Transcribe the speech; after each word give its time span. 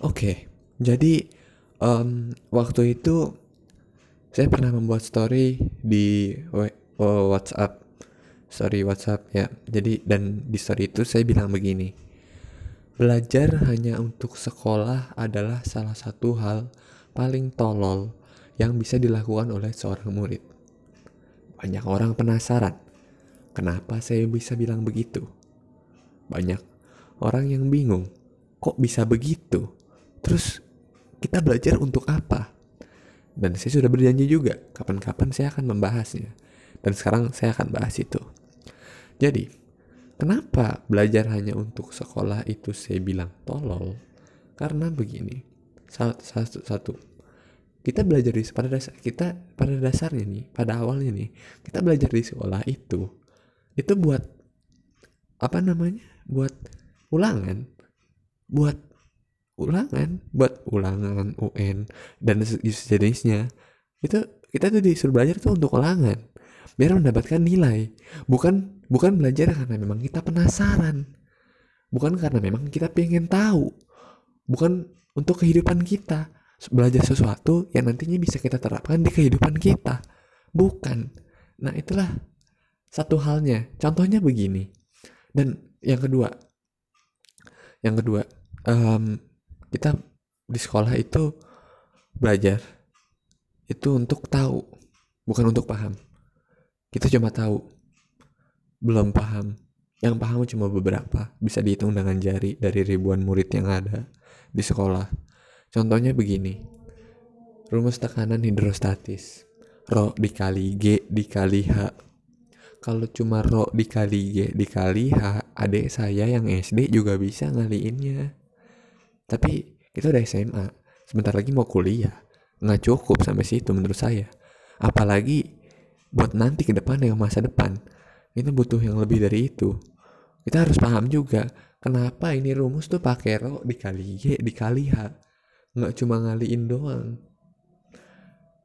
Oke, 0.00 0.48
jadi 0.80 1.28
em, 1.76 2.32
waktu 2.48 2.96
itu 2.96 3.36
saya 4.32 4.48
pernah 4.48 4.72
membuat 4.72 5.04
story 5.04 5.60
di 5.84 6.32
oh, 6.56 7.28
WhatsApp, 7.28 7.84
story 8.48 8.80
WhatsApp 8.80 9.28
ya. 9.36 9.52
Jadi 9.68 10.00
dan 10.08 10.48
di 10.48 10.56
story 10.56 10.88
itu 10.88 11.04
saya 11.04 11.20
bilang 11.28 11.52
begini, 11.52 11.92
belajar 12.96 13.60
hanya 13.68 14.00
untuk 14.00 14.40
sekolah 14.40 15.20
adalah 15.20 15.60
salah 15.68 15.92
satu 15.92 16.32
hal 16.40 16.72
paling 17.12 17.52
tolol 17.52 18.16
yang 18.56 18.80
bisa 18.80 18.96
dilakukan 18.96 19.52
oleh 19.52 19.68
seorang 19.68 20.16
murid. 20.16 20.40
Banyak 21.60 21.84
orang 21.84 22.16
penasaran, 22.16 22.72
kenapa 23.52 24.00
saya 24.00 24.24
bisa 24.24 24.56
bilang 24.56 24.80
begitu? 24.80 25.28
Banyak 26.32 26.64
orang 27.20 27.52
yang 27.52 27.68
bingung, 27.68 28.08
kok 28.64 28.80
bisa 28.80 29.04
begitu? 29.04 29.76
Terus 30.20 30.60
kita 31.20 31.44
belajar 31.44 31.76
untuk 31.80 32.04
apa? 32.08 32.52
Dan 33.36 33.56
saya 33.56 33.80
sudah 33.80 33.88
berjanji 33.88 34.28
juga, 34.28 34.58
kapan-kapan 34.76 35.32
saya 35.32 35.48
akan 35.54 35.76
membahasnya. 35.76 36.32
Dan 36.80 36.92
sekarang 36.96 37.32
saya 37.32 37.56
akan 37.56 37.72
bahas 37.72 37.96
itu. 38.00 38.20
Jadi, 39.20 39.48
kenapa 40.16 40.84
belajar 40.88 41.28
hanya 41.32 41.56
untuk 41.56 41.92
sekolah 41.92 42.44
itu 42.48 42.72
saya 42.72 43.00
bilang 43.00 43.32
tolol? 43.44 43.96
Karena 44.56 44.92
begini, 44.92 45.40
satu, 45.88 46.20
satu, 46.20 46.58
satu 46.64 46.92
kita 47.80 48.04
belajar 48.04 48.36
di 48.36 48.44
pada 48.52 48.68
dasar 48.68 48.92
kita 49.00 49.56
pada 49.56 49.72
dasarnya 49.80 50.24
nih, 50.28 50.44
pada 50.52 50.84
awalnya 50.84 51.16
nih, 51.16 51.32
kita 51.64 51.80
belajar 51.80 52.12
di 52.12 52.20
sekolah 52.20 52.60
itu 52.68 53.08
itu 53.72 53.92
buat 53.96 54.20
apa 55.40 55.58
namanya? 55.64 56.04
Buat 56.28 56.52
ulangan, 57.08 57.64
buat 58.46 58.76
ulangan 59.60 60.24
buat 60.32 60.64
ulangan 60.68 61.36
UN 61.36 61.86
dan 62.18 62.40
se- 62.42 62.60
sejenisnya 62.64 63.52
itu 64.00 64.24
kita 64.50 64.72
tuh 64.72 64.82
disuruh 64.82 65.14
belajar 65.14 65.36
tuh 65.38 65.54
untuk 65.54 65.76
ulangan 65.76 66.30
biar 66.80 66.96
mendapatkan 66.96 67.40
nilai. 67.40 67.92
Bukan 68.24 68.84
bukan 68.88 69.20
belajar 69.20 69.52
karena 69.52 69.76
memang 69.76 70.00
kita 70.00 70.24
penasaran. 70.24 71.04
Bukan 71.92 72.16
karena 72.16 72.40
memang 72.40 72.72
kita 72.72 72.88
pengen 72.88 73.28
tahu. 73.28 73.68
Bukan 74.48 74.88
untuk 75.12 75.44
kehidupan 75.44 75.84
kita. 75.84 76.32
Belajar 76.72 77.04
sesuatu 77.04 77.68
yang 77.72 77.88
nantinya 77.88 78.16
bisa 78.16 78.40
kita 78.40 78.56
terapkan 78.56 79.00
di 79.00 79.12
kehidupan 79.12 79.60
kita. 79.60 80.00
Bukan. 80.56 81.12
Nah 81.60 81.76
itulah 81.76 82.08
satu 82.88 83.20
halnya. 83.20 83.68
Contohnya 83.76 84.24
begini. 84.24 84.72
Dan 85.36 85.76
yang 85.84 86.00
kedua. 86.00 86.32
Yang 87.80 87.94
kedua 88.04 88.20
em, 88.68 89.16
kita 89.70 89.94
di 90.50 90.58
sekolah 90.58 90.98
itu 90.98 91.30
belajar 92.10 92.58
itu 93.70 93.94
untuk 93.94 94.26
tahu 94.26 94.66
bukan 95.22 95.54
untuk 95.54 95.70
paham. 95.70 95.94
Kita 96.90 97.06
cuma 97.06 97.30
tahu 97.30 97.62
belum 98.82 99.14
paham. 99.14 99.54
Yang 100.02 100.16
paham 100.18 100.42
cuma 100.42 100.66
beberapa 100.66 101.30
bisa 101.38 101.62
dihitung 101.62 101.94
dengan 101.94 102.18
jari 102.18 102.58
dari 102.58 102.82
ribuan 102.82 103.22
murid 103.22 103.46
yang 103.54 103.70
ada 103.70 104.10
di 104.50 104.64
sekolah. 104.64 105.06
Contohnya 105.70 106.10
begini 106.10 106.58
rumus 107.70 108.02
tekanan 108.02 108.42
hidrostatis. 108.42 109.46
Rho 109.86 110.14
dikali 110.18 110.74
G 110.74 111.06
dikali 111.06 111.70
H. 111.70 111.94
Kalau 112.82 113.06
cuma 113.06 113.46
Rho 113.46 113.70
dikali 113.70 114.34
G 114.34 114.38
dikali 114.50 115.14
H 115.14 115.46
adik 115.54 115.94
saya 115.94 116.26
yang 116.26 116.50
SD 116.50 116.90
juga 116.90 117.14
bisa 117.14 117.46
ngaliinnya 117.52 118.39
tapi 119.30 119.78
kita 119.94 120.10
udah 120.10 120.22
SMA 120.26 120.66
sebentar 121.06 121.30
lagi 121.30 121.54
mau 121.54 121.62
kuliah. 121.62 122.14
Nggak 122.58 122.90
cukup 122.90 123.22
sampai 123.22 123.46
situ 123.46 123.70
menurut 123.70 123.94
saya. 123.94 124.26
Apalagi 124.82 125.46
buat 126.10 126.34
nanti 126.34 126.66
ke 126.66 126.74
depan 126.74 126.98
yang 126.98 127.14
masa 127.14 127.38
depan. 127.38 127.78
Itu 128.34 128.50
butuh 128.50 128.82
yang 128.82 128.98
lebih 128.98 129.22
dari 129.22 129.46
itu. 129.46 129.78
Kita 130.42 130.66
harus 130.66 130.78
paham 130.82 131.06
juga 131.06 131.46
kenapa 131.78 132.34
ini 132.34 132.50
rumus 132.50 132.90
tuh 132.90 132.98
pakai 132.98 133.38
Rho 133.38 133.62
dikali 133.62 134.18
G 134.18 134.24
dikali 134.38 134.90
H. 134.90 134.96
Nggak 135.78 135.92
cuma 135.98 136.18
ngaliin 136.18 136.62
doang. 136.66 137.06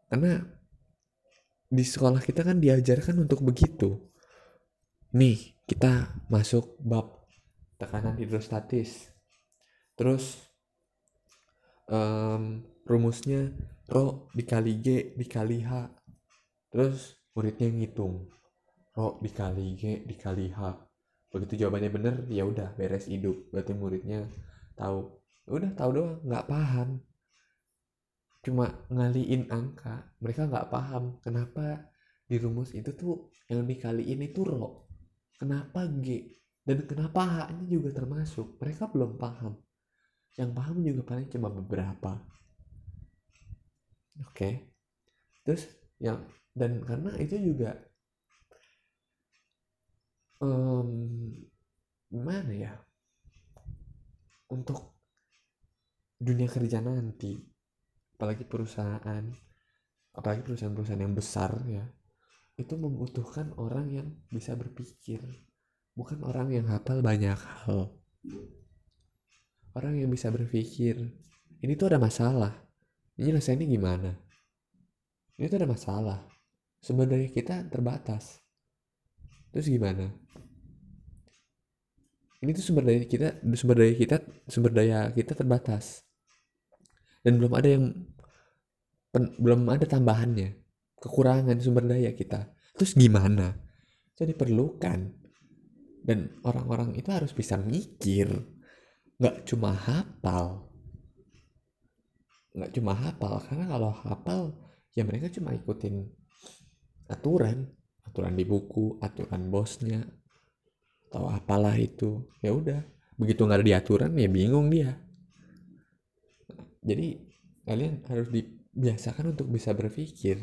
Karena 0.09 0.41
di 1.65 1.83
sekolah 1.85 2.21
kita 2.21 2.45
kan 2.45 2.61
diajarkan 2.61 3.25
untuk 3.25 3.41
begitu. 3.41 3.97
Nih 5.17 5.57
kita 5.65 6.25
masuk 6.29 6.77
bab 6.81 7.25
tekanan 7.81 8.21
hidrostatis. 8.21 9.09
Terus 9.97 10.44
em, 11.89 12.65
rumusnya 12.85 13.53
Rho 13.85 14.29
dikali 14.33 14.81
G 14.81 15.13
dikali 15.13 15.61
H. 15.61 15.89
Terus 16.73 17.13
muridnya 17.37 17.69
ngitung 17.69 18.25
Rho 18.97 19.21
dikali 19.21 19.77
G 19.77 20.05
dikali 20.05 20.49
H. 20.49 20.59
Begitu 21.29 21.65
jawabannya 21.65 21.91
bener 21.93 22.15
ya 22.31 22.45
udah 22.45 22.73
beres 22.73 23.05
hidup. 23.05 23.53
Berarti 23.53 23.73
muridnya 23.77 24.25
tahu. 24.73 25.21
Ya 25.45 25.51
udah 25.53 25.71
tahu 25.77 25.89
doang 25.93 26.15
nggak 26.25 26.47
paham. 26.49 26.89
Cuma 28.41 28.69
ngaliin 28.89 29.49
angka 29.49 30.13
mereka 30.21 30.45
nggak 30.49 30.69
paham 30.69 31.17
kenapa 31.21 31.89
di 32.25 32.41
rumus 32.41 32.73
itu 32.73 32.93
tuh 32.97 33.29
yang 33.49 33.65
dikaliin 33.65 34.21
itu 34.25 34.41
Rho 34.41 34.89
kenapa 35.37 35.85
G? 36.01 36.33
Dan 36.65 36.81
kenapa 36.89 37.21
H-nya 37.21 37.69
juga 37.69 37.93
termasuk? 37.93 38.57
Mereka 38.57 38.89
belum 38.89 39.21
paham 39.21 39.53
yang 40.35 40.51
paham 40.51 40.83
juga 40.83 41.01
paling 41.07 41.27
cuma 41.31 41.47
beberapa. 41.47 42.19
Oke. 44.27 44.71
Terus 45.47 45.63
yang 45.99 46.23
dan 46.55 46.83
karena 46.83 47.11
itu 47.19 47.35
juga 47.39 47.75
em, 50.43 50.89
gimana 52.11 52.51
ya? 52.51 52.73
Untuk 54.51 54.95
dunia 56.15 56.47
kerja 56.47 56.79
nanti 56.79 57.35
apalagi 58.15 58.47
perusahaan 58.47 59.23
apalagi 60.15 60.41
perusahaan-perusahaan 60.47 61.03
yang 61.03 61.11
besar 61.11 61.51
ya 61.67 61.83
itu 62.55 62.79
membutuhkan 62.79 63.51
orang 63.59 63.91
yang 63.91 64.07
bisa 64.31 64.55
berpikir 64.55 65.19
bukan 65.91 66.23
orang 66.23 66.55
yang 66.55 66.65
hafal 66.71 67.03
banyak 67.03 67.35
hal 67.35 67.91
orang 69.75 69.99
yang 69.99 70.09
bisa 70.09 70.31
berpikir 70.31 70.95
ini 71.59 71.73
tuh 71.75 71.91
ada 71.91 71.99
masalah. 71.99 72.55
Ini 73.15 73.31
nyelesainnya 73.31 73.67
gimana? 73.67 74.11
Ini 75.35 75.45
tuh 75.51 75.59
ada 75.59 75.69
masalah. 75.69 76.19
Daya 76.85 77.27
kita 77.33 77.65
terbatas. 77.67 78.39
Terus 79.49 79.67
gimana? 79.67 80.11
Ini 82.43 82.51
tuh 82.53 82.61
sumber 82.61 82.85
daya 82.85 83.01
kita 83.09 83.41
sumber 83.57 83.81
daya 83.81 83.95
kita 83.97 84.15
sumber 84.45 84.71
daya 84.75 85.09
kita 85.09 85.33
terbatas. 85.33 86.05
Dan 87.25 87.41
belum 87.41 87.57
ada 87.57 87.69
yang 87.73 87.85
pen- 89.09 89.33
belum 89.41 89.65
ada 89.65 89.89
tambahannya. 89.89 90.53
Kekurangan 91.01 91.57
sumber 91.57 91.89
daya 91.89 92.13
kita. 92.13 92.53
Terus 92.77 92.93
gimana? 92.93 93.55
Jadi 94.13 94.37
diperlukan. 94.37 94.99
Dan 96.05 96.37
orang-orang 96.45 96.93
itu 96.93 97.09
harus 97.09 97.33
bisa 97.33 97.57
mikir 97.57 98.29
nggak 99.19 99.47
cuma 99.47 99.71
hafal. 99.71 100.67
Nggak 102.55 102.71
cuma 102.75 102.93
hafal 102.95 103.33
karena 103.47 103.65
kalau 103.71 103.91
hafal 103.91 104.41
ya 104.95 105.03
mereka 105.07 105.31
cuma 105.31 105.55
ikutin 105.55 106.07
aturan. 107.07 107.71
Aturan 108.05 108.35
di 108.37 108.45
buku 108.47 108.99
aturan 109.03 109.51
bosnya 109.51 110.03
atau 111.09 111.31
apalah 111.31 111.75
itu. 111.79 112.27
Ya 112.43 112.51
udah 112.51 112.83
begitu 113.15 113.47
nggak 113.47 113.59
ada 113.63 113.67
di 113.67 113.75
aturan 113.75 114.11
ya 114.19 114.27
bingung 114.27 114.67
dia. 114.67 114.99
Jadi 116.85 117.17
kalian 117.65 118.05
harus 118.05 118.29
dibiasakan 118.29 119.33
untuk 119.33 119.49
bisa 119.49 119.73
berpikir. 119.73 120.37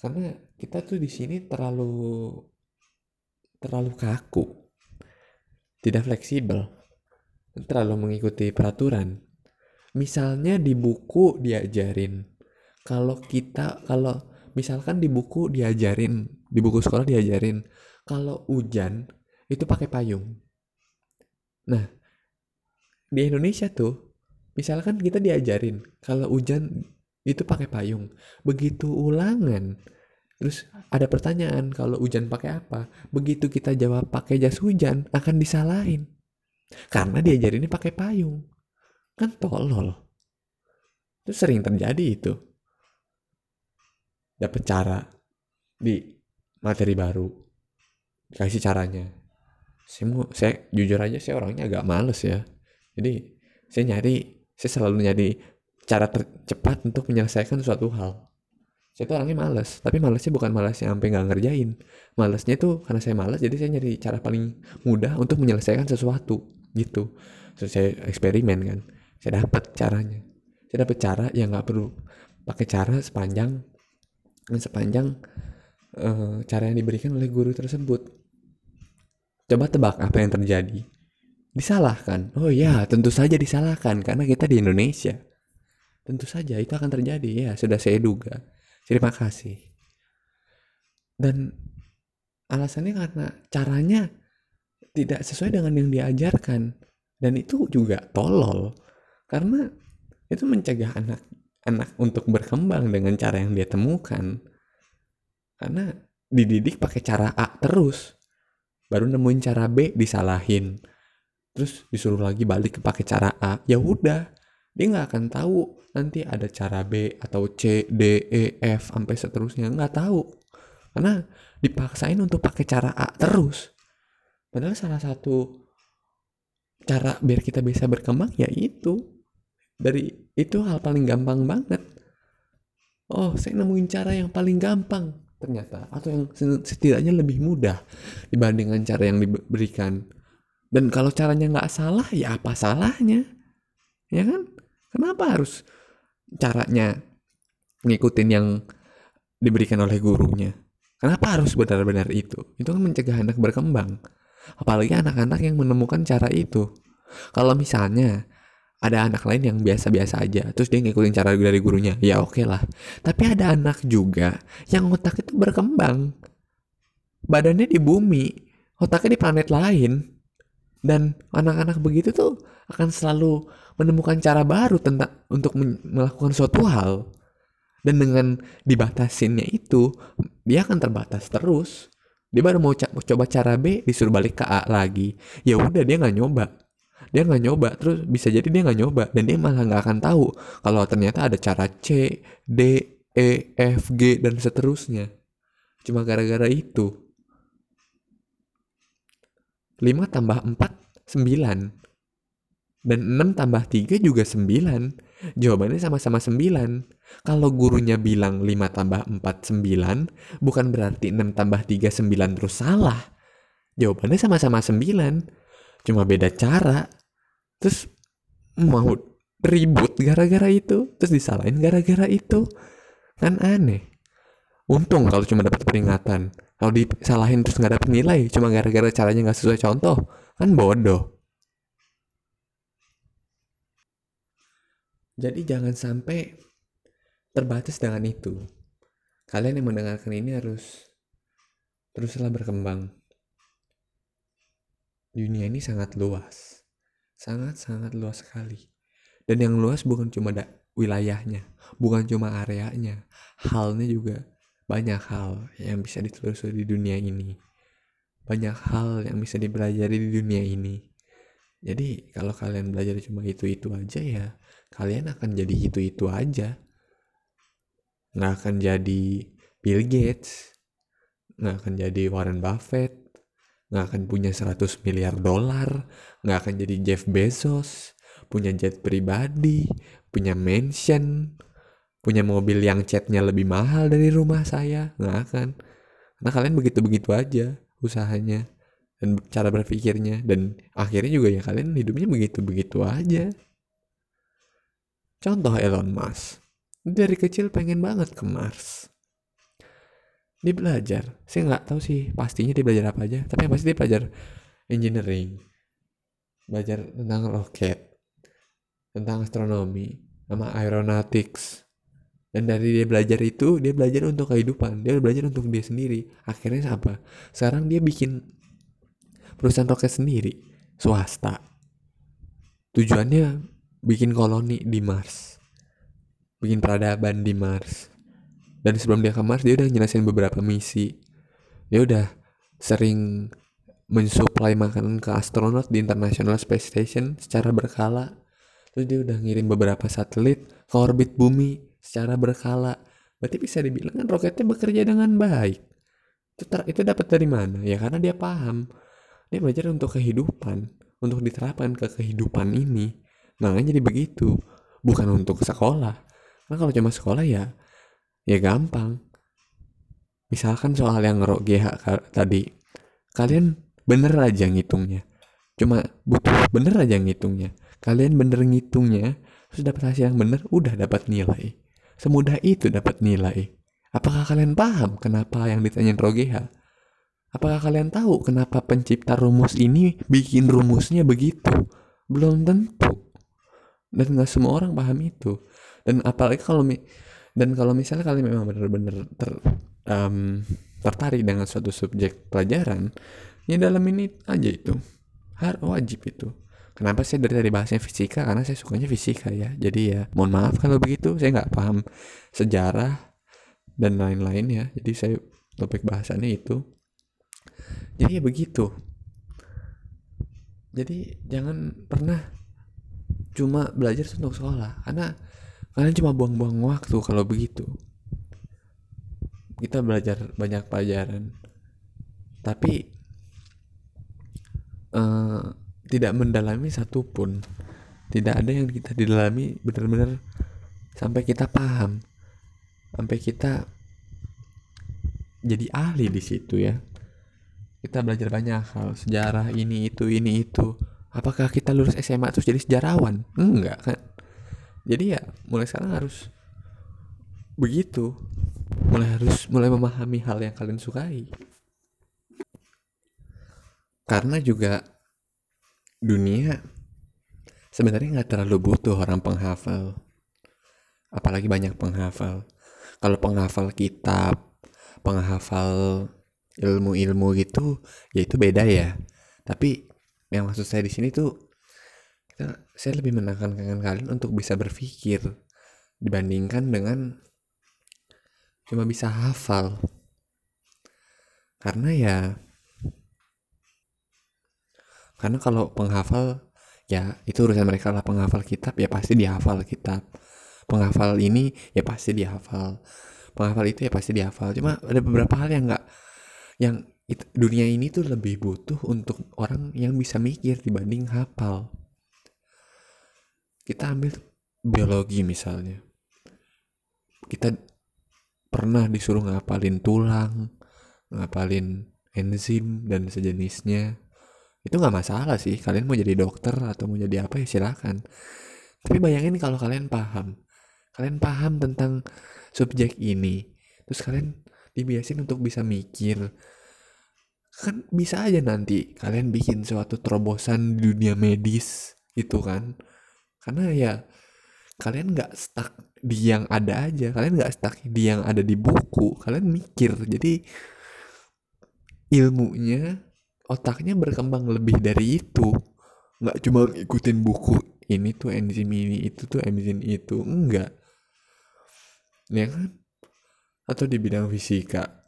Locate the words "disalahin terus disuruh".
109.96-112.20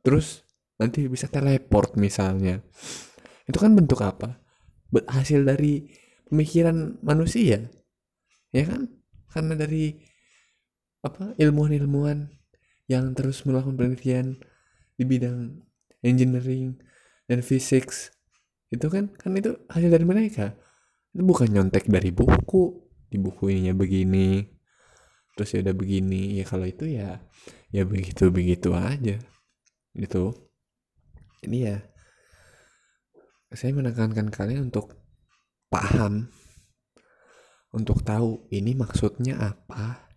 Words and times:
Terus 0.00 0.44
nanti 0.80 1.04
bisa 1.08 1.28
teleport 1.28 1.96
misalnya. 1.96 2.60
Itu 3.48 3.60
kan 3.60 3.72
bentuk 3.76 4.00
apa? 4.04 4.40
Hasil 5.08 5.44
dari 5.44 5.88
pemikiran 6.28 7.00
manusia. 7.00 7.64
Ya 8.52 8.64
kan? 8.68 8.88
Karena 9.30 9.54
dari 9.56 9.94
apa 11.00 11.32
ilmuwan-ilmuwan 11.40 12.28
yang 12.90 13.16
terus 13.16 13.46
melakukan 13.48 13.78
penelitian 13.78 14.36
di 14.98 15.04
bidang 15.08 15.69
engineering 16.04 16.80
dan 17.28 17.40
physics. 17.40 18.12
Itu 18.70 18.86
kan 18.88 19.12
kan 19.16 19.34
itu 19.36 19.56
hasil 19.68 19.90
dari 19.90 20.06
mereka. 20.06 20.54
Itu 21.12 21.22
bukan 21.26 21.50
nyontek 21.50 21.88
dari 21.90 22.10
buku. 22.14 22.86
Di 23.10 23.18
buku 23.18 23.50
ininya 23.50 23.74
begini 23.74 24.60
terus 25.40 25.56
ya 25.56 25.64
udah 25.64 25.72
begini. 25.72 26.36
Ya 26.36 26.44
kalau 26.44 26.68
itu 26.68 26.84
ya 26.84 27.24
ya 27.72 27.88
begitu 27.88 28.28
begitu 28.28 28.76
aja. 28.76 29.16
Gitu. 29.96 30.24
Ini 31.48 31.58
ya 31.64 31.76
saya 33.56 33.72
menekankan 33.72 34.28
kalian 34.28 34.68
untuk 34.68 35.00
paham. 35.72 36.28
Untuk 37.72 38.04
tahu 38.04 38.50
ini 38.52 38.76
maksudnya 38.76 39.40
apa 39.40 40.10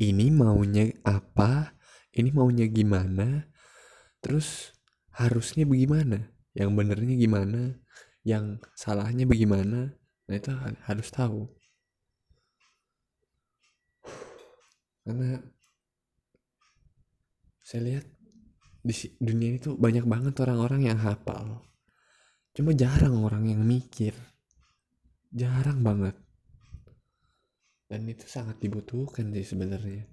ini 0.00 0.32
maunya 0.32 0.88
apa 1.04 1.76
ini 2.16 2.32
maunya 2.32 2.64
gimana. 2.64 3.52
Terus 4.24 4.72
harusnya 5.12 5.64
bagaimana? 5.68 6.32
Yang 6.52 6.70
benernya 6.76 7.14
gimana? 7.16 7.60
Yang 8.24 8.60
salahnya 8.76 9.24
bagaimana? 9.28 9.92
Nah 10.28 10.34
itu 10.36 10.50
harus 10.88 11.08
tahu. 11.12 11.48
Karena 15.02 15.42
saya 17.62 17.80
lihat 17.82 18.06
di 18.82 18.94
dunia 19.18 19.58
itu 19.58 19.74
banyak 19.74 20.06
banget 20.06 20.34
orang-orang 20.42 20.86
yang 20.86 20.98
hafal. 20.98 21.62
Cuma 22.52 22.76
jarang 22.76 23.24
orang 23.24 23.48
yang 23.48 23.62
mikir. 23.64 24.12
Jarang 25.32 25.80
banget. 25.80 26.16
Dan 27.88 28.08
itu 28.08 28.24
sangat 28.24 28.60
dibutuhkan 28.60 29.32
sih 29.36 29.44
sebenarnya 29.44 30.12